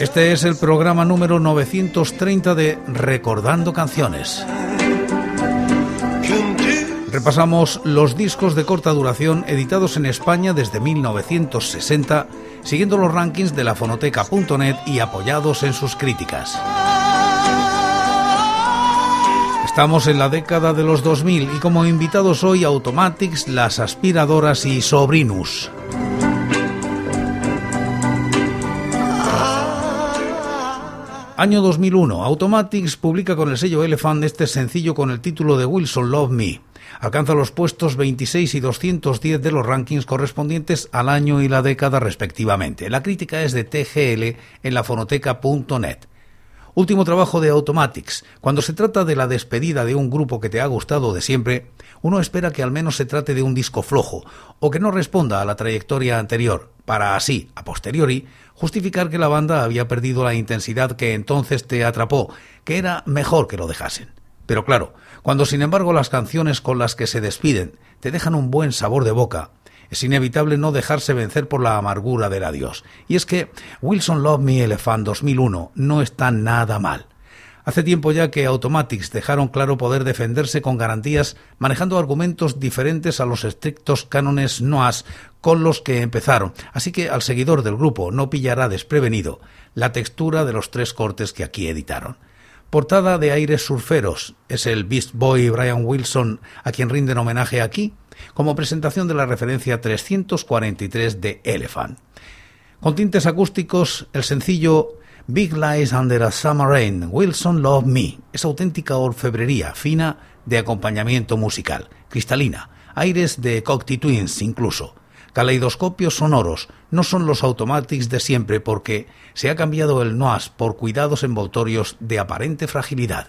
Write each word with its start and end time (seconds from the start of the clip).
Este 0.00 0.32
es 0.32 0.44
el 0.44 0.56
programa 0.56 1.04
número 1.04 1.38
930 1.40 2.54
de 2.54 2.78
Recordando 2.86 3.74
Canciones. 3.74 4.46
Repasamos 7.12 7.82
los 7.84 8.16
discos 8.16 8.54
de 8.54 8.64
corta 8.64 8.92
duración 8.92 9.44
editados 9.46 9.98
en 9.98 10.06
España 10.06 10.54
desde 10.54 10.80
1960, 10.80 12.28
siguiendo 12.62 12.96
los 12.96 13.12
rankings 13.12 13.54
de 13.54 13.62
la 13.62 13.74
fonoteca.net 13.74 14.76
y 14.86 15.00
apoyados 15.00 15.64
en 15.64 15.74
sus 15.74 15.96
críticas. 15.96 16.58
Estamos 19.66 20.06
en 20.06 20.18
la 20.18 20.30
década 20.30 20.72
de 20.72 20.82
los 20.82 21.02
2000 21.02 21.42
y 21.56 21.58
como 21.58 21.84
invitados 21.84 22.42
hoy 22.42 22.64
Automatics, 22.64 23.48
Las 23.48 23.78
Aspiradoras 23.78 24.64
y 24.64 24.80
Sobrinus. 24.80 25.70
Año 31.40 31.62
2001, 31.62 32.22
Automatics 32.22 32.98
publica 32.98 33.34
con 33.34 33.48
el 33.48 33.56
sello 33.56 33.82
Elephant 33.82 34.22
este 34.24 34.46
sencillo 34.46 34.94
con 34.94 35.10
el 35.10 35.20
título 35.20 35.56
de 35.56 35.64
Wilson 35.64 36.10
Love 36.10 36.30
Me. 36.30 36.60
Alcanza 37.00 37.32
los 37.32 37.50
puestos 37.50 37.96
26 37.96 38.56
y 38.56 38.60
210 38.60 39.40
de 39.40 39.50
los 39.50 39.64
rankings 39.64 40.04
correspondientes 40.04 40.90
al 40.92 41.08
año 41.08 41.40
y 41.40 41.48
la 41.48 41.62
década 41.62 41.98
respectivamente. 41.98 42.90
La 42.90 43.02
crítica 43.02 43.40
es 43.42 43.52
de 43.52 43.64
TGL 43.64 44.38
en 44.62 44.74
la 44.74 44.84
fonoteca.net. 44.84 46.00
Último 46.74 47.06
trabajo 47.06 47.40
de 47.40 47.48
Automatics. 47.48 48.22
Cuando 48.42 48.60
se 48.60 48.74
trata 48.74 49.06
de 49.06 49.16
la 49.16 49.26
despedida 49.26 49.86
de 49.86 49.94
un 49.94 50.10
grupo 50.10 50.40
que 50.40 50.50
te 50.50 50.60
ha 50.60 50.66
gustado 50.66 51.14
de 51.14 51.22
siempre, 51.22 51.70
uno 52.02 52.20
espera 52.20 52.52
que 52.52 52.62
al 52.62 52.70
menos 52.70 52.96
se 52.96 53.06
trate 53.06 53.34
de 53.34 53.42
un 53.42 53.54
disco 53.54 53.82
flojo 53.82 54.24
o 54.58 54.70
que 54.70 54.78
no 54.78 54.90
responda 54.90 55.40
a 55.40 55.46
la 55.46 55.56
trayectoria 55.56 56.18
anterior, 56.18 56.70
para 56.84 57.16
así, 57.16 57.50
a 57.54 57.64
posteriori, 57.64 58.26
justificar 58.60 59.08
que 59.08 59.16
la 59.16 59.26
banda 59.26 59.64
había 59.64 59.88
perdido 59.88 60.22
la 60.22 60.34
intensidad 60.34 60.94
que 60.94 61.14
entonces 61.14 61.66
te 61.66 61.82
atrapó, 61.82 62.30
que 62.62 62.76
era 62.76 63.02
mejor 63.06 63.48
que 63.48 63.56
lo 63.56 63.66
dejasen. 63.66 64.10
Pero 64.44 64.66
claro, 64.66 64.92
cuando 65.22 65.46
sin 65.46 65.62
embargo 65.62 65.94
las 65.94 66.10
canciones 66.10 66.60
con 66.60 66.78
las 66.78 66.94
que 66.94 67.06
se 67.06 67.22
despiden 67.22 67.78
te 68.00 68.10
dejan 68.10 68.34
un 68.34 68.50
buen 68.50 68.72
sabor 68.72 69.04
de 69.04 69.12
boca, 69.12 69.52
es 69.88 70.04
inevitable 70.04 70.58
no 70.58 70.72
dejarse 70.72 71.14
vencer 71.14 71.48
por 71.48 71.62
la 71.62 71.78
amargura 71.78 72.28
del 72.28 72.44
adiós. 72.44 72.84
Y 73.08 73.16
es 73.16 73.24
que 73.24 73.50
Wilson 73.80 74.22
Love 74.22 74.42
Me 74.42 74.62
Elephant 74.62 75.06
2001 75.06 75.72
no 75.74 76.02
está 76.02 76.30
nada 76.30 76.78
mal. 76.78 77.06
Hace 77.70 77.84
tiempo 77.84 78.10
ya 78.10 78.32
que 78.32 78.46
Automatics 78.46 79.12
dejaron 79.12 79.46
claro 79.46 79.78
poder 79.78 80.02
defenderse 80.02 80.60
con 80.60 80.76
garantías 80.76 81.36
manejando 81.60 81.98
argumentos 81.98 82.58
diferentes 82.58 83.20
a 83.20 83.26
los 83.26 83.44
estrictos 83.44 84.04
cánones 84.06 84.60
noas 84.60 85.04
con 85.40 85.62
los 85.62 85.80
que 85.80 86.00
empezaron, 86.00 86.52
así 86.72 86.90
que 86.90 87.10
al 87.10 87.22
seguidor 87.22 87.62
del 87.62 87.76
grupo 87.76 88.10
no 88.10 88.28
pillará 88.28 88.68
desprevenido 88.68 89.38
la 89.76 89.92
textura 89.92 90.44
de 90.44 90.52
los 90.52 90.72
tres 90.72 90.92
cortes 90.94 91.32
que 91.32 91.44
aquí 91.44 91.68
editaron. 91.68 92.16
Portada 92.70 93.18
de 93.18 93.30
aires 93.30 93.64
surferos 93.64 94.34
es 94.48 94.66
el 94.66 94.82
Beast 94.82 95.10
Boy 95.12 95.48
Brian 95.48 95.84
Wilson 95.84 96.40
a 96.64 96.72
quien 96.72 96.88
rinden 96.88 97.18
homenaje 97.18 97.60
aquí 97.60 97.94
como 98.34 98.56
presentación 98.56 99.06
de 99.06 99.14
la 99.14 99.26
referencia 99.26 99.80
343 99.80 101.20
de 101.20 101.40
Elephant. 101.44 102.00
Con 102.80 102.96
tintes 102.96 103.26
acústicos, 103.26 104.08
el 104.12 104.24
sencillo 104.24 104.99
Big 105.26 105.52
Lies 105.56 105.92
Under 105.92 106.22
a 106.22 106.30
Summer 106.30 106.68
Rain, 106.68 107.08
Wilson 107.10 107.62
Love 107.62 107.86
Me, 107.86 108.18
es 108.32 108.44
auténtica 108.44 108.96
orfebrería 108.96 109.74
fina 109.74 110.18
de 110.46 110.58
acompañamiento 110.58 111.36
musical, 111.36 111.88
cristalina, 112.08 112.70
aires 112.94 113.40
de 113.40 113.62
Cocteau 113.62 114.00
Twins 114.00 114.42
incluso, 114.42 114.94
caleidoscopios 115.32 116.16
sonoros, 116.16 116.68
no 116.90 117.02
son 117.02 117.26
los 117.26 117.42
automatics 117.42 118.08
de 118.08 118.20
siempre 118.20 118.60
porque 118.60 119.06
se 119.34 119.50
ha 119.50 119.56
cambiado 119.56 120.02
el 120.02 120.18
noise 120.18 120.50
por 120.56 120.76
cuidados 120.76 121.22
envoltorios 121.22 121.96
de 122.00 122.18
aparente 122.18 122.66
fragilidad. 122.66 123.28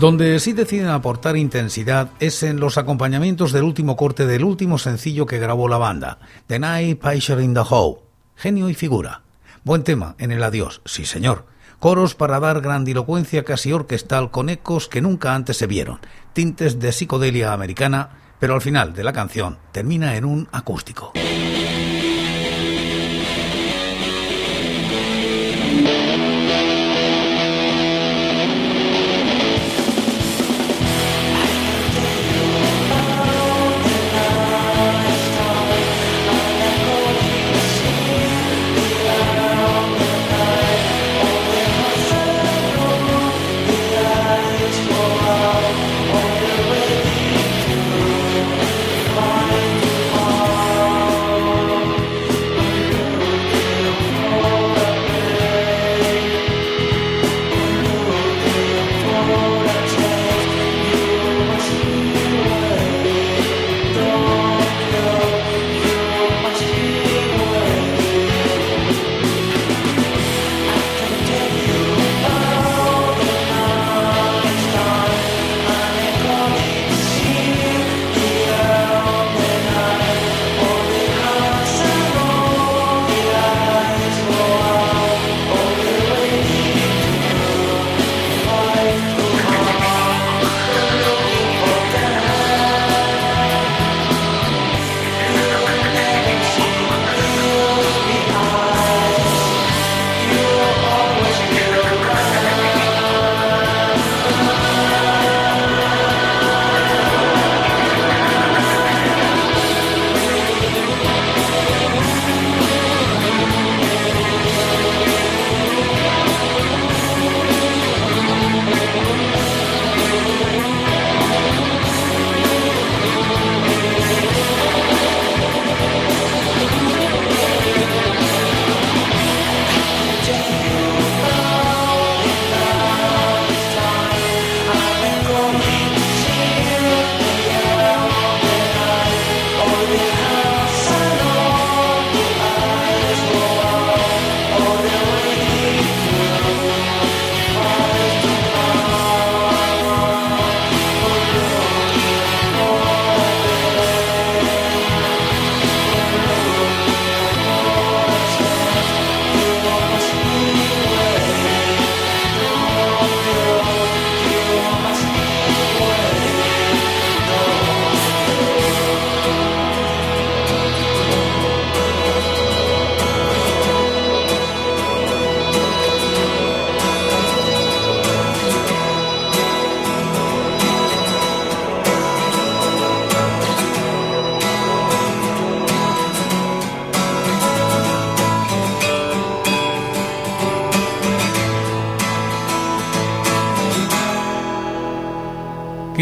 Donde 0.00 0.38
sí 0.40 0.52
deciden 0.52 0.88
aportar 0.88 1.38
intensidad 1.38 2.10
es 2.20 2.42
en 2.42 2.60
los 2.60 2.76
acompañamientos 2.76 3.50
del 3.52 3.62
último 3.62 3.96
corte 3.96 4.26
del 4.26 4.44
último 4.44 4.76
sencillo 4.76 5.24
que 5.24 5.38
grabó 5.38 5.68
la 5.68 5.78
banda, 5.78 6.18
The 6.48 6.58
Night 6.58 7.02
in 7.40 7.54
the 7.54 7.62
Hole. 7.66 8.00
Genio 8.34 8.68
y 8.68 8.74
figura. 8.74 9.22
Buen 9.64 9.84
tema 9.84 10.14
en 10.18 10.32
el 10.32 10.42
adiós, 10.42 10.82
sí 10.84 11.06
señor. 11.06 11.46
Coros 11.78 12.14
para 12.14 12.40
dar 12.40 12.60
grandilocuencia 12.60 13.44
casi 13.44 13.72
orquestal 13.72 14.30
con 14.30 14.50
ecos 14.50 14.86
que 14.86 15.00
nunca 15.00 15.34
antes 15.34 15.56
se 15.56 15.66
vieron, 15.66 16.00
tintes 16.34 16.78
de 16.78 16.92
psicodelia 16.92 17.54
americana, 17.54 18.10
pero 18.38 18.52
al 18.52 18.60
final 18.60 18.92
de 18.92 19.02
la 19.02 19.14
canción 19.14 19.56
termina 19.72 20.16
en 20.16 20.26
un 20.26 20.46
acústico. 20.52 21.12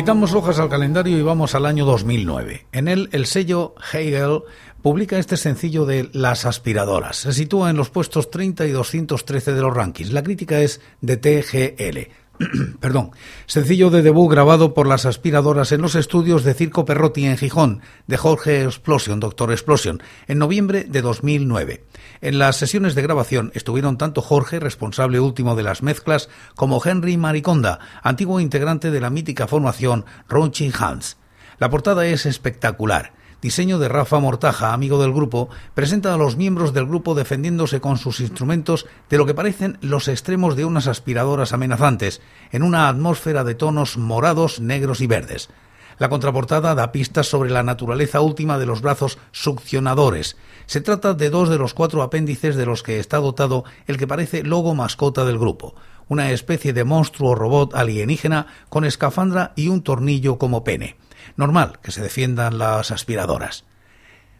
Quitamos 0.05 0.35
hojas 0.35 0.59
al 0.59 0.69
calendario 0.69 1.17
y 1.17 1.23
vamos 1.23 1.55
al 1.55 1.65
año 1.65 1.87
2009. 1.87 2.67
En 2.73 2.89
él, 2.89 3.09
el 3.13 3.25
sello 3.25 3.75
Hegel 3.91 4.43
publica 4.83 5.19
este 5.19 5.39
sencillo 5.39 5.87
de 5.87 6.11
Las 6.13 6.45
aspiradoras. 6.45 7.17
Se 7.17 7.33
sitúa 7.33 7.71
en 7.71 7.79
los 7.79 7.89
puestos 7.89 8.31
30 8.31 8.67
y 8.67 8.71
213 8.73 9.55
de 9.55 9.63
los 9.63 9.75
rankings. 9.75 10.13
La 10.13 10.23
crítica 10.23 10.61
es 10.61 10.83
de 11.01 11.17
TGL. 11.17 12.24
perdón, 12.81 13.13
sencillo 13.47 13.91
de 13.91 14.03
debut 14.03 14.31
grabado 14.31 14.75
por 14.75 14.87
las 14.87 15.07
aspiradoras 15.07 15.73
en 15.73 15.81
los 15.81 15.95
estudios 15.95 16.43
de 16.43 16.55
Circo 16.55 16.85
Perrotti 16.85 17.27
en 17.27 17.37
Gijón, 17.37 17.81
de 18.07 18.17
Jorge 18.17 18.65
Explosion, 18.65 19.21
Doctor 19.21 19.53
Explosion, 19.53 20.03
en 20.27 20.39
noviembre 20.39 20.85
de 20.85 21.03
2009. 21.03 21.85
En 22.21 22.39
las 22.39 22.57
sesiones 22.57 22.95
de 22.95 23.03
grabación 23.03 23.53
estuvieron 23.55 23.99
tanto 23.99 24.21
Jorge, 24.21 24.59
responsable 24.59 25.21
último 25.21 25.55
de 25.55 25.63
las 25.63 25.83
mezclas, 25.83 26.29
como 26.57 26.83
Henry 26.85 27.17
Mariconda, 27.17 27.79
antiguo 28.03 28.41
integrante 28.41 28.91
de 28.91 29.01
la 29.01 29.11
mítica 29.11 29.47
formación 29.47 30.05
Ronchi 30.29 30.73
Hans. 30.77 31.19
La 31.59 31.71
portada 31.71 32.07
es 32.07 32.27
espectacular 32.27 33.13
diseño 33.45 33.79
de 33.79 33.91
Rafa 33.91 34.21
Mortaja, 34.21 34.73
amigo 34.73 34.99
del 35.03 35.13
grupo, 35.13 35.51
presenta 35.75 36.15
a 36.15 36.17
los 36.17 36.39
miembros 36.39 36.73
del 36.73 36.87
grupo 36.87 37.15
defendiéndose 37.15 37.79
con 37.79 37.99
sus 37.99 38.21
instrumentos 38.21 38.87
de 39.11 39.19
lo 39.19 39.27
que 39.27 39.35
parecen 39.35 39.77
los 39.83 40.09
extremos 40.09 40.57
de 40.57 40.65
unas 40.65 40.87
aspiradoras 40.87 41.53
amenazantes, 41.53 42.23
en 42.53 42.63
una 42.63 42.89
atmósfera 42.89 43.45
de 43.45 43.55
tonos 43.55 43.99
morados, 43.99 44.61
negros 44.61 45.03
y 45.03 45.07
verdes. 45.07 45.51
La 45.99 46.09
contraportada 46.09 46.75
da 46.75 46.91
pistas 46.91 47.27
sobre 47.27 47.51
la 47.51 47.63
naturaleza 47.63 48.23
última 48.23 48.57
de 48.57 48.65
los 48.65 48.81
brazos 48.81 49.19
succionadores. 49.31 50.39
Se 50.65 50.81
trata 50.81 51.13
de 51.13 51.29
dos 51.29 51.51
de 51.51 51.59
los 51.59 51.75
cuatro 51.75 52.01
apéndices 52.03 52.57
de 52.57 52.65
los 52.65 52.83
que 52.83 52.99
está 52.99 53.19
dotado 53.19 53.65
el 53.87 53.99
que 53.99 54.07
parece 54.07 54.43
logo 54.43 54.75
mascota 54.75 55.27
del 55.27 55.39
grupo, 55.39 55.75
una 56.09 56.31
especie 56.31 56.73
de 56.73 56.85
monstruo 56.85 57.35
robot 57.35 57.75
alienígena 57.75 58.47
con 58.71 58.87
escafandra 58.87 59.53
y 59.55 59.69
un 59.69 59.83
tornillo 59.83 60.39
como 60.39 60.65
pene. 60.65 60.97
Normal 61.37 61.79
que 61.83 61.91
se 61.91 62.03
defiendan 62.03 62.59
las 62.59 62.91
aspiradoras. 62.91 63.65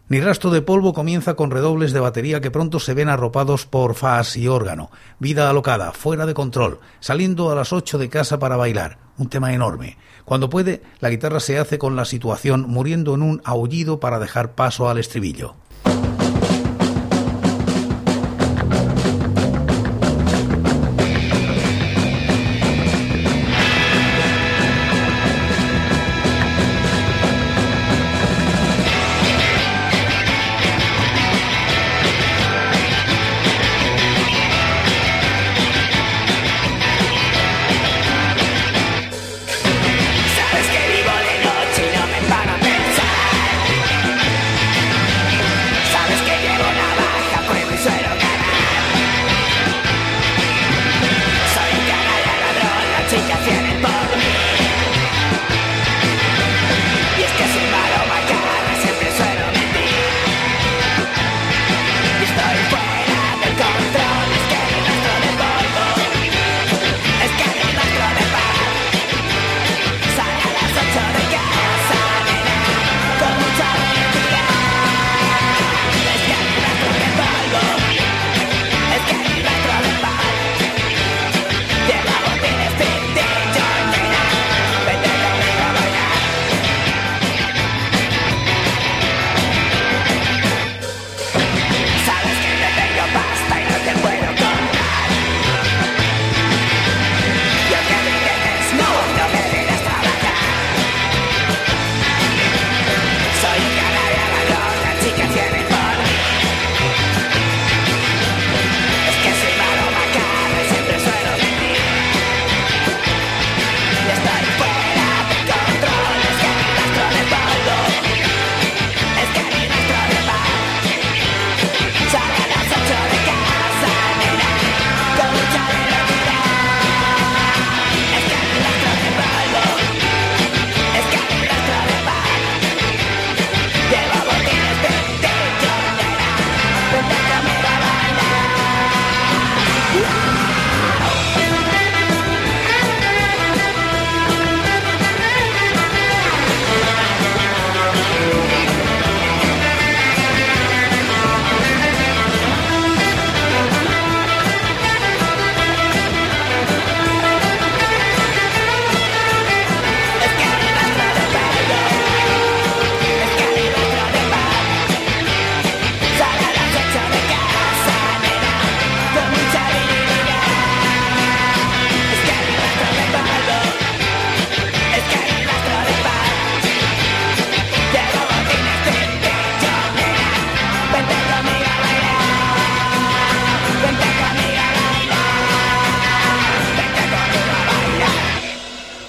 Ni 0.07 0.19
rastro 0.19 0.51
de 0.51 0.61
polvo 0.61 0.93
comienza 0.93 1.33
con 1.33 1.49
redobles 1.49 1.91
de 1.91 1.99
batería 1.99 2.39
que 2.39 2.51
pronto 2.51 2.79
se 2.79 2.93
ven 2.93 3.09
arropados 3.09 3.65
por 3.65 3.95
faz 3.95 4.37
y 4.37 4.47
órgano. 4.47 4.91
Vida 5.17 5.49
alocada, 5.49 5.93
fuera 5.93 6.27
de 6.27 6.35
control, 6.35 6.79
saliendo 6.99 7.49
a 7.49 7.55
las 7.55 7.73
ocho 7.73 7.97
de 7.97 8.07
casa 8.07 8.37
para 8.37 8.55
bailar. 8.55 8.99
Un 9.17 9.29
tema 9.29 9.51
enorme. 9.51 9.97
Cuando 10.23 10.47
puede, 10.47 10.83
la 10.99 11.09
guitarra 11.09 11.39
se 11.39 11.57
hace 11.57 11.79
con 11.79 11.95
la 11.95 12.05
situación, 12.05 12.65
muriendo 12.67 13.15
en 13.15 13.23
un 13.23 13.41
aullido 13.45 13.99
para 13.99 14.19
dejar 14.19 14.53
paso 14.53 14.89
al 14.89 14.99
estribillo. 14.99 15.55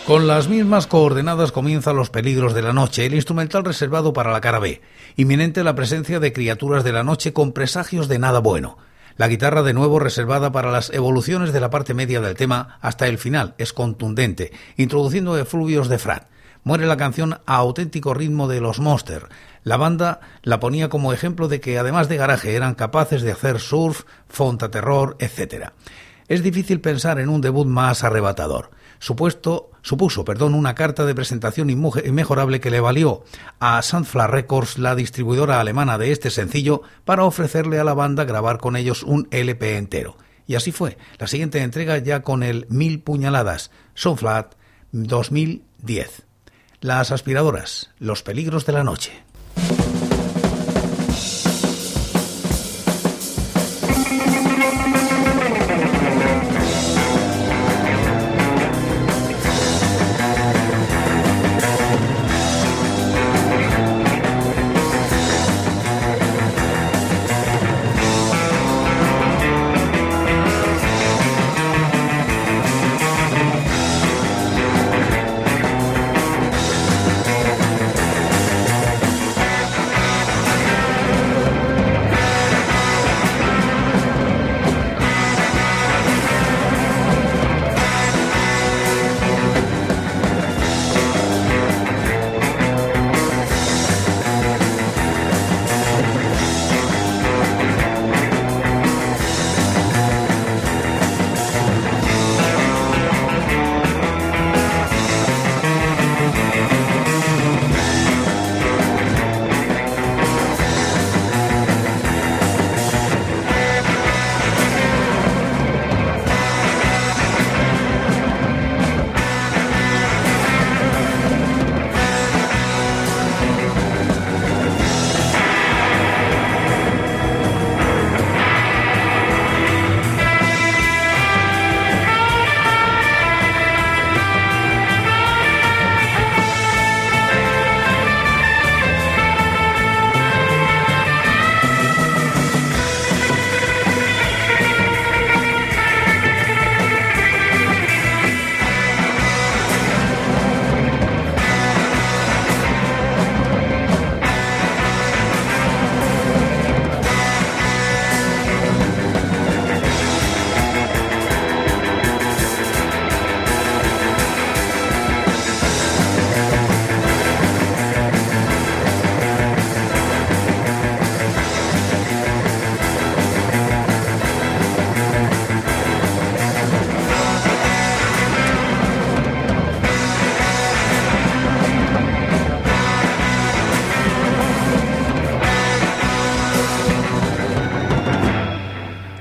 Con 0.07 0.29
las 0.29 0.47
mismas 0.47 0.87
coordenadas 0.87 1.51
comienza 1.51 1.93
Los 1.93 2.11
peligros 2.11 2.55
de 2.55 2.63
la 2.63 2.73
noche, 2.73 3.05
el 3.05 3.15
instrumental 3.15 3.65
reservado 3.65 4.13
para 4.13 4.31
la 4.31 4.41
cara 4.41 4.61
B. 4.61 4.81
Inminente 5.17 5.65
la 5.65 5.75
presencia 5.75 6.21
de 6.21 6.33
criaturas 6.33 6.85
de 6.85 6.93
la 6.93 7.03
noche 7.03 7.33
con 7.33 7.51
presagios 7.51 8.07
de 8.07 8.21
nada 8.21 8.39
bueno. 8.39 8.79
La 9.17 9.27
guitarra 9.27 9.65
de 9.65 9.73
nuevo 9.73 9.99
reservada 9.99 10.53
para 10.53 10.71
las 10.71 10.91
evoluciones 10.91 11.53
de 11.53 11.59
la 11.59 11.71
parte 11.71 11.93
media 11.93 12.21
del 12.21 12.37
tema 12.37 12.79
hasta 12.83 13.09
el 13.09 13.19
final 13.19 13.57
es 13.59 13.73
contundente, 13.73 14.53
introduciendo 14.77 15.37
efluvios 15.39 15.89
de 15.89 15.99
frat. 15.99 16.29
Muere 16.63 16.87
la 16.87 16.97
canción 16.97 17.41
a 17.45 17.57
auténtico 17.57 18.15
ritmo 18.15 18.47
de 18.47 18.61
los 18.61 18.79
Monster. 18.79 19.27
La 19.65 19.77
banda 19.77 20.21
la 20.45 20.61
ponía 20.61 20.89
como 20.89 21.13
ejemplo 21.13 21.49
de 21.49 21.61
que 21.61 21.81
además 21.81 22.09
de 22.09 22.17
garaje 22.17 22.55
eran 22.55 22.77
capaces 22.77 23.23
de 23.23 23.33
hacer 23.33 23.59
surf, 23.59 24.05
fonta 24.29 24.71
terror, 24.71 25.17
etc. 25.19 25.71
Es 26.29 26.45
difícil 26.45 26.81
pensar 26.81 27.19
en 27.19 27.29
un 27.29 27.41
debut 27.41 27.67
más 27.67 28.05
arrebatador 28.05 28.71
supuesto, 28.99 29.71
supuso 29.87 30.25
perdón, 30.25 30.55
una 30.55 30.75
carta 30.75 31.07
de 31.07 31.15
presentación 31.15 31.71
inmejorable 31.71 32.61
que 32.61 32.73
le 32.73 32.81
valió 32.81 33.23
a 33.61 33.81
Sandfla 33.83 34.27
Records, 34.27 34.79
la 34.79 34.97
distribuidora 34.97 35.61
alemana 35.61 35.97
de 35.97 36.11
este 36.11 36.31
sencillo, 36.31 36.83
para 37.05 37.23
ofrecerle 37.23 37.79
a 37.79 37.85
la 37.85 37.95
banda 37.95 38.25
grabar 38.25 38.59
con 38.59 38.75
ellos 38.75 39.05
un 39.05 39.29
LP 39.31 39.77
entero. 39.77 40.17
Y 40.45 40.57
así 40.57 40.73
fue. 40.73 40.99
La 41.19 41.29
siguiente 41.29 41.63
entrega 41.63 41.99
ya 41.99 42.23
con 42.23 42.43
el 42.43 42.67
Mil 42.69 43.01
Puñaladas, 43.01 43.71
Sunflat 43.95 44.55
2010. 44.91 46.25
Las 46.81 47.13
aspiradoras, 47.13 47.91
los 48.01 48.25
peligros 48.25 48.67
de 48.67 48.73
la 48.73 48.83
noche. 48.83 49.13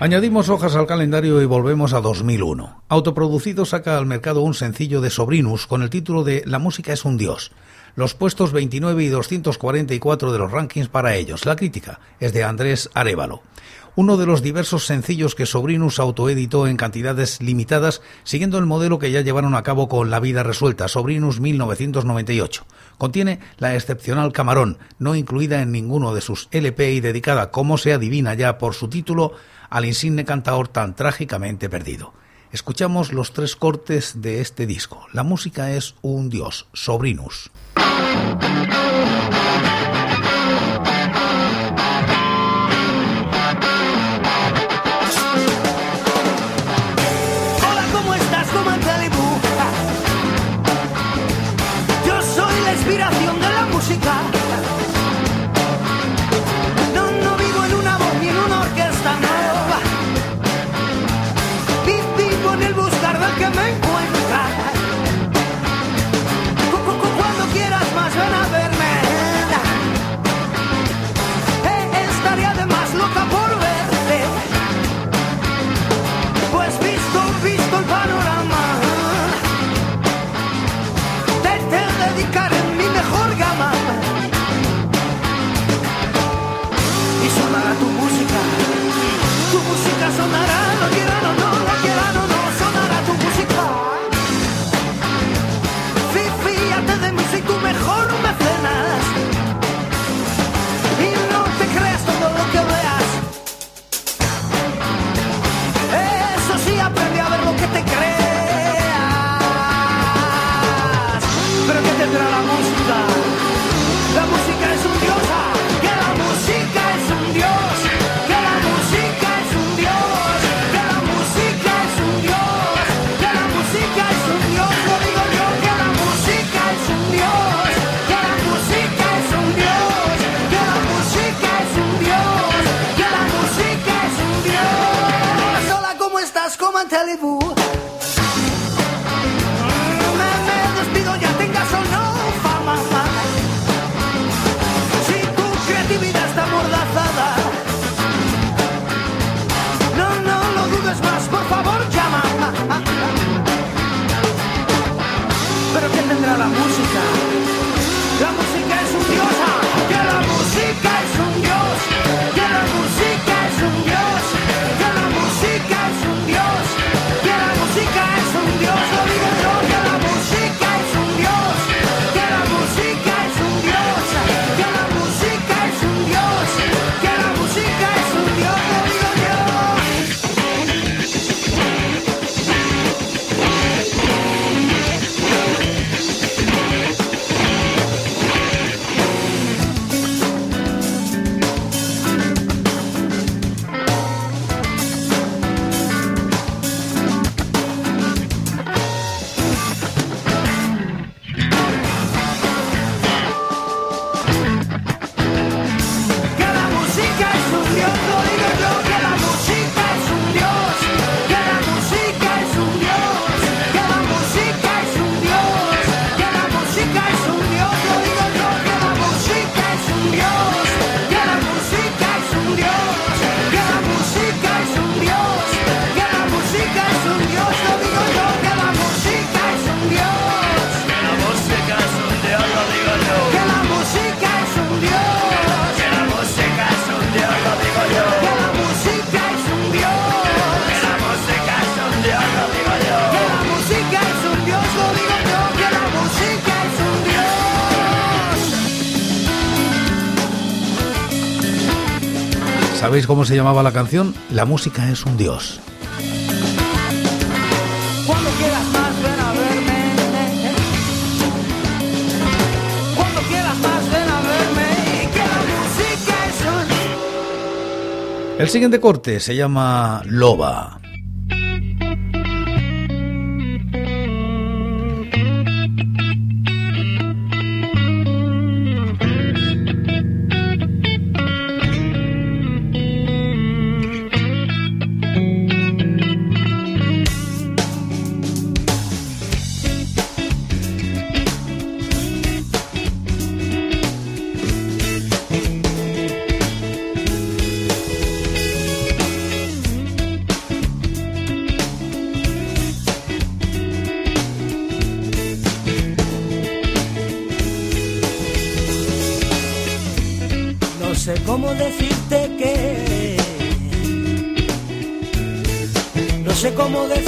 Añadimos 0.05 0.49
hojas 0.49 0.75
al 0.75 0.85
calendario 0.85 1.41
y 1.41 1.45
volvemos 1.45 1.93
a 1.93 1.99
2001. 1.99 2.83
Autoproducido 2.89 3.65
saca 3.65 3.97
al 3.97 4.05
mercado 4.05 4.43
un 4.43 4.53
sencillo 4.53 5.01
de 5.01 5.09
Sobrinus 5.09 5.65
con 5.65 5.81
el 5.81 5.89
título 5.89 6.23
de 6.23 6.43
La 6.45 6.59
música 6.59 6.93
es 6.93 7.05
un 7.05 7.17
dios. 7.17 7.51
Los 7.95 8.13
puestos 8.13 8.51
29 8.51 9.03
y 9.03 9.07
244 9.07 10.31
de 10.31 10.37
los 10.37 10.51
rankings 10.51 10.89
para 10.89 11.15
ellos. 11.15 11.47
La 11.47 11.55
crítica 11.55 12.01
es 12.19 12.33
de 12.33 12.43
Andrés 12.43 12.91
Arevalo. 12.93 13.41
Uno 13.95 14.17
de 14.17 14.27
los 14.27 14.43
diversos 14.43 14.85
sencillos 14.85 15.33
que 15.33 15.47
Sobrinus 15.47 15.99
autoeditó 15.99 16.67
en 16.67 16.77
cantidades 16.77 17.41
limitadas, 17.41 18.03
siguiendo 18.25 18.59
el 18.59 18.67
modelo 18.67 18.99
que 18.99 19.09
ya 19.09 19.21
llevaron 19.21 19.55
a 19.55 19.63
cabo 19.63 19.87
con 19.87 20.11
La 20.11 20.19
vida 20.19 20.43
resuelta, 20.43 20.87
Sobrinus 20.87 21.39
1998. 21.39 22.65
Contiene 22.99 23.39
la 23.57 23.73
excepcional 23.73 24.33
Camarón, 24.33 24.77
no 24.99 25.15
incluida 25.15 25.61
en 25.61 25.71
ninguno 25.71 26.13
de 26.13 26.21
sus 26.21 26.47
LP 26.51 26.91
y 26.91 26.99
dedicada, 26.99 27.49
como 27.49 27.79
se 27.79 27.93
adivina 27.93 28.35
ya 28.35 28.59
por 28.59 28.75
su 28.75 28.89
título, 28.89 29.33
al 29.75 29.83
insigne 29.83 30.23
cantador 30.23 30.69
tan 30.69 30.95
trágicamente 30.95 31.69
perdido. 31.69 32.13
Escuchamos 32.53 33.11
los 33.11 33.33
tres 33.33 33.57
cortes 33.57 34.21
de 34.21 34.39
este 34.39 34.65
disco. 34.65 35.05
La 35.11 35.23
música 35.23 35.71
es 35.71 35.95
un 36.01 36.29
dios, 36.29 36.69
Sobrinus. 36.71 37.51
¿Sabéis 252.85 253.07
cómo 253.07 253.25
se 253.25 253.35
llamaba 253.35 253.63
la 253.63 253.71
canción? 253.71 254.13
La 254.29 254.45
música 254.45 254.87
es 254.91 255.07
un 255.07 255.17
dios. 255.17 255.59
El 268.37 268.49
siguiente 268.49 268.79
corte 268.79 269.19
se 269.19 269.35
llama 269.35 270.03
Loba. 270.05 270.84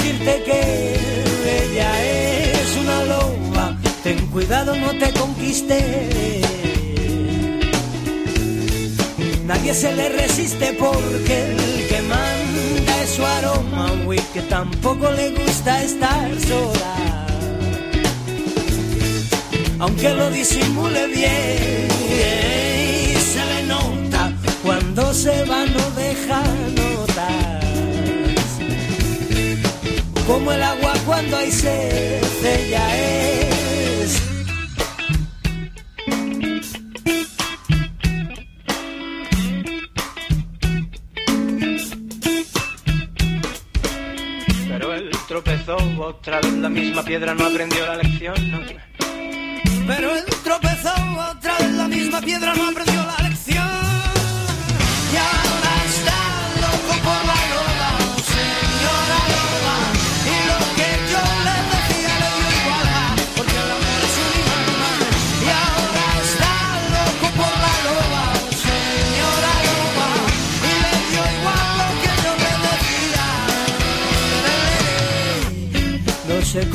Decirte 0.07 0.43
que 0.43 0.95
ella 1.63 2.03
es 2.03 2.77
una 2.77 3.03
loba. 3.05 3.77
Ten 4.03 4.27
cuidado, 4.27 4.75
no 4.75 4.91
te 4.97 5.11
conquiste. 5.11 6.39
Nadie 9.45 9.73
se 9.73 9.93
le 9.93 10.09
resiste 10.09 10.73
porque 10.73 11.51
el 11.51 11.87
que 11.87 12.01
manda 12.01 13.03
es 13.03 13.09
su 13.09 13.25
aroma. 13.25 13.91
Uy, 14.05 14.19
que 14.33 14.41
tampoco 14.41 15.11
le 15.11 15.31
gusta 15.31 15.83
estar 15.83 16.29
sola 16.41 17.23
aunque 19.79 20.11
lo 20.11 20.31
disimule 20.31 21.05
bien, 21.05 21.87
se 23.21 23.45
le 23.45 23.63
nota 23.67 24.33
cuando 24.63 25.13
se 25.13 25.45
va, 25.45 25.65
no 25.65 25.91
deja 25.91 26.41
notas. 26.75 27.46
Como 30.27 30.51
el 30.51 30.61
agua 30.61 30.93
cuando 31.05 31.37
hay 31.37 31.49
sed, 31.49 32.21
ella 32.43 32.97
es. 32.97 34.21
Pero 44.67 44.93
él 44.93 45.09
tropezó 45.29 45.77
otra 45.97 46.41
vez 46.41 46.53
la 46.53 46.67
misma 46.67 47.03
piedra, 47.03 47.33
no 47.33 47.45
aprendió 47.45 47.85
la 47.85 47.95
lección. 47.95 48.51
no. 48.51 48.59
Pero 49.87 50.13
él 50.13 50.25
tropezó 50.43 50.93
otra 51.31 51.57
vez 51.57 51.71
la 51.71 51.87
misma 51.87 52.19
piedra, 52.19 52.53
no 52.53 52.67
aprendió 52.67 52.95
la 52.95 53.29
lección. 53.29 53.36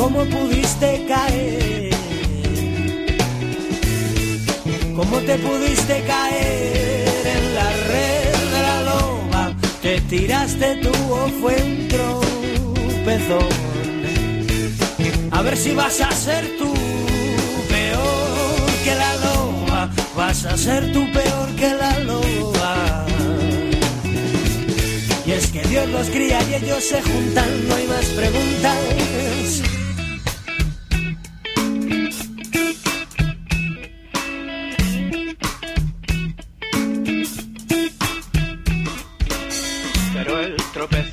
Cómo 0.03 0.25
pudiste 0.25 1.05
caer. 1.07 1.91
¿Cómo 4.97 5.17
te 5.21 5.37
pudiste 5.39 6.03
caer 6.15 7.27
en 7.37 7.55
la 7.55 7.71
red 7.93 8.35
de 8.55 8.61
la 8.69 8.83
loba? 8.91 9.43
¿Te 9.81 10.01
tiraste 10.13 10.69
tú 10.83 10.91
o 10.91 11.29
fue 11.41 11.55
un 11.63 11.89
tropezón? 11.93 13.53
A 15.31 15.43
ver 15.43 15.57
si 15.57 15.73
vas 15.73 16.01
a 16.01 16.11
ser 16.11 16.45
tú 16.59 16.73
peor 17.69 18.71
que 18.85 18.95
la 18.97 19.13
loba. 19.27 19.91
Vas 20.17 20.45
a 20.47 20.57
ser 20.57 20.93
tú 20.93 21.03
peor 21.13 21.49
que 21.61 21.71
la 21.83 21.99
loba. 22.01 23.07
Y 25.27 25.31
es 25.31 25.47
que 25.53 25.63
Dios 25.63 25.89
los 25.91 26.09
cría 26.09 26.41
y 26.51 26.55
ellos 26.55 26.83
se 26.83 27.01
juntan, 27.01 27.69
no 27.69 27.75
hay 27.77 27.87
más 27.87 28.07
preguntas. 28.07 29.82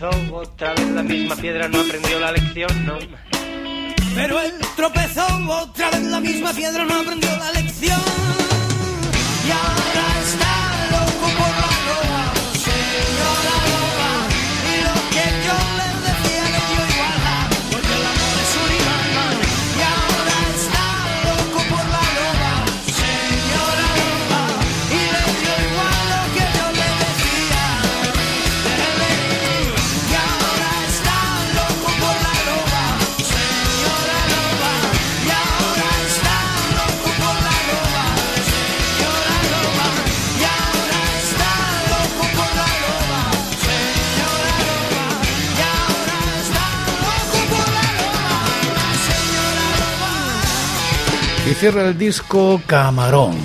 Otra 0.01 0.73
vez 0.75 0.87
la 0.91 1.03
misma 1.03 1.35
piedra 1.35 1.67
no 1.67 1.81
aprendió 1.81 2.19
la 2.19 2.31
lección, 2.31 2.85
no. 2.85 2.97
Pero 4.15 4.39
él 4.39 4.53
tropezó 4.75 5.25
otra 5.49 5.89
vez 5.91 6.03
la 6.03 6.19
misma 6.19 6.53
piedra, 6.53 6.85
no 6.85 7.01
aprendió 7.01 7.29
la 7.37 7.51
lección. 7.51 7.99
Y 9.45 9.51
ahora 9.51 10.05
está 10.23 10.87
loco 10.91 11.27
por 11.37 11.49
la 11.49 11.71
loba, 11.87 12.33
señora 12.53 13.78
Y 51.47 51.53
cierra 51.53 51.87
el 51.87 51.97
disco 51.97 52.61
Camarón. 52.65 53.37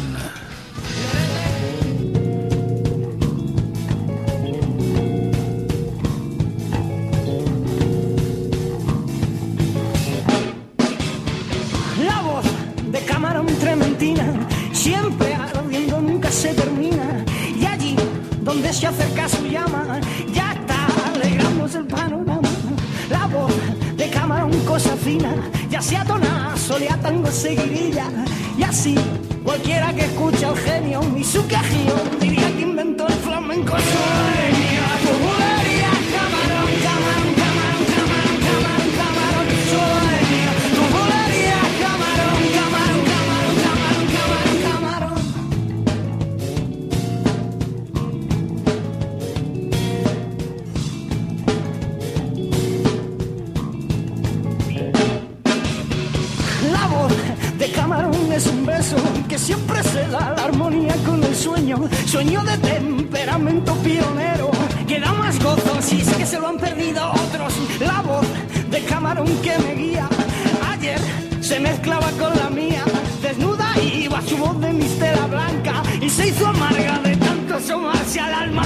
La 56.72 56.86
voz 56.88 57.12
camarón 57.84 58.32
es 58.32 58.46
un 58.46 58.64
beso 58.64 58.96
que 59.28 59.38
siempre 59.38 59.82
se 59.82 60.08
da 60.08 60.32
la 60.34 60.44
armonía 60.44 60.94
con 61.04 61.22
el 61.22 61.36
sueño. 61.36 61.76
Sueño 62.06 62.42
de 62.42 62.56
temperamento 62.56 63.74
pionero 63.84 64.50
que 64.88 64.98
da 64.98 65.12
más 65.12 65.38
gozo 65.38 65.82
si 65.82 66.00
es 66.00 66.08
que 66.16 66.24
se 66.24 66.40
lo 66.40 66.48
han 66.48 66.56
perdido 66.56 67.12
otros. 67.12 67.52
La 67.80 68.00
voz 68.00 68.26
de 68.70 68.80
camarón 68.84 69.28
que 69.42 69.58
me 69.58 69.74
guía. 69.74 70.08
Ayer 70.72 70.98
se 71.42 71.60
mezclaba 71.60 72.10
con 72.12 72.34
la 72.38 72.48
mía. 72.48 72.84
Desnuda 73.20 73.68
iba 73.82 74.22
su 74.22 74.38
voz 74.38 74.58
de 74.62 74.72
mistela 74.72 75.26
blanca 75.26 75.82
y 76.00 76.08
se 76.08 76.28
hizo 76.28 76.46
amarga 76.46 76.98
de 77.00 77.14
tanto 77.16 77.56
asomarse 77.56 78.18
al 78.18 78.32
alma. 78.32 78.62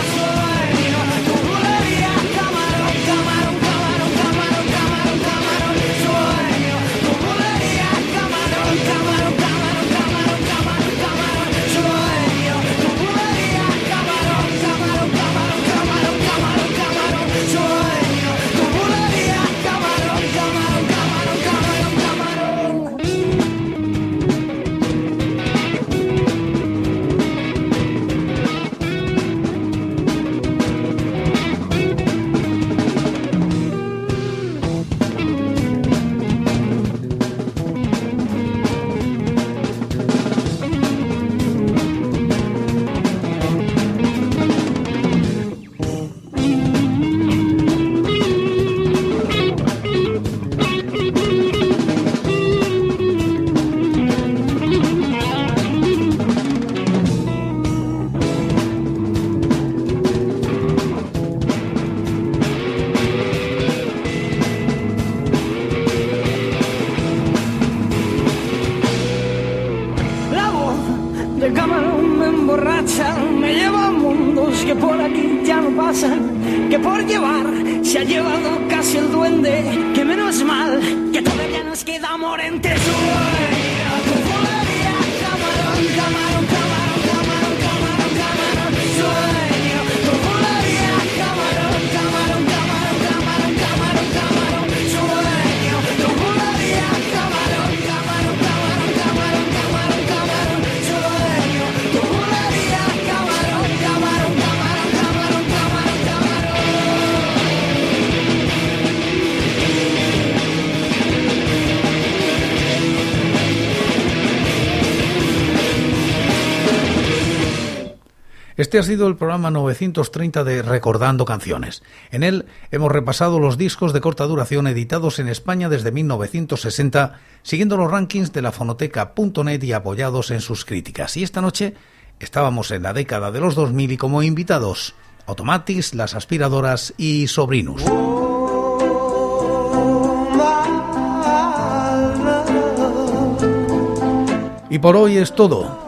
Este 118.59 118.81
ha 118.81 118.83
sido 118.83 119.07
el 119.07 119.15
programa 119.15 119.53
930 119.53 120.43
de 120.43 120.63
Recordando 120.63 121.25
Canciones. 121.25 121.85
En 122.11 122.25
él 122.25 122.47
hemos 122.73 122.91
repasado 122.91 123.39
los 123.39 123.57
discos 123.57 123.93
de 123.93 124.01
corta 124.01 124.25
duración 124.25 124.67
editados 124.67 125.21
en 125.21 125.29
España 125.29 125.69
desde 125.69 125.93
1960, 125.93 127.21
siguiendo 127.45 127.77
los 127.77 127.89
rankings 127.89 128.33
de 128.33 128.43
la 128.43 128.51
fonoteca.net 128.51 129.63
y 129.63 129.73
apoyados 129.75 130.33
en 130.33 130.41
sus 130.41 130.65
críticas. 130.65 131.17
Y 131.17 131.23
esta 131.23 131.41
noche 131.41 131.75
estábamos 132.19 132.73
en 132.73 132.83
la 132.83 132.93
década 132.93 133.31
de 133.31 133.39
los 133.39 133.55
2000 133.55 133.93
y 133.93 133.97
como 133.97 134.25
invitados, 134.25 134.97
Automatics, 135.27 135.95
Las 135.95 136.17
Aspiradoras 136.17 136.95
y 136.97 137.29
Sobrinus. 137.29 137.85
Y 144.69 144.81
por 144.81 144.97
hoy 144.97 145.19
es 145.19 145.33
todo. 145.33 145.88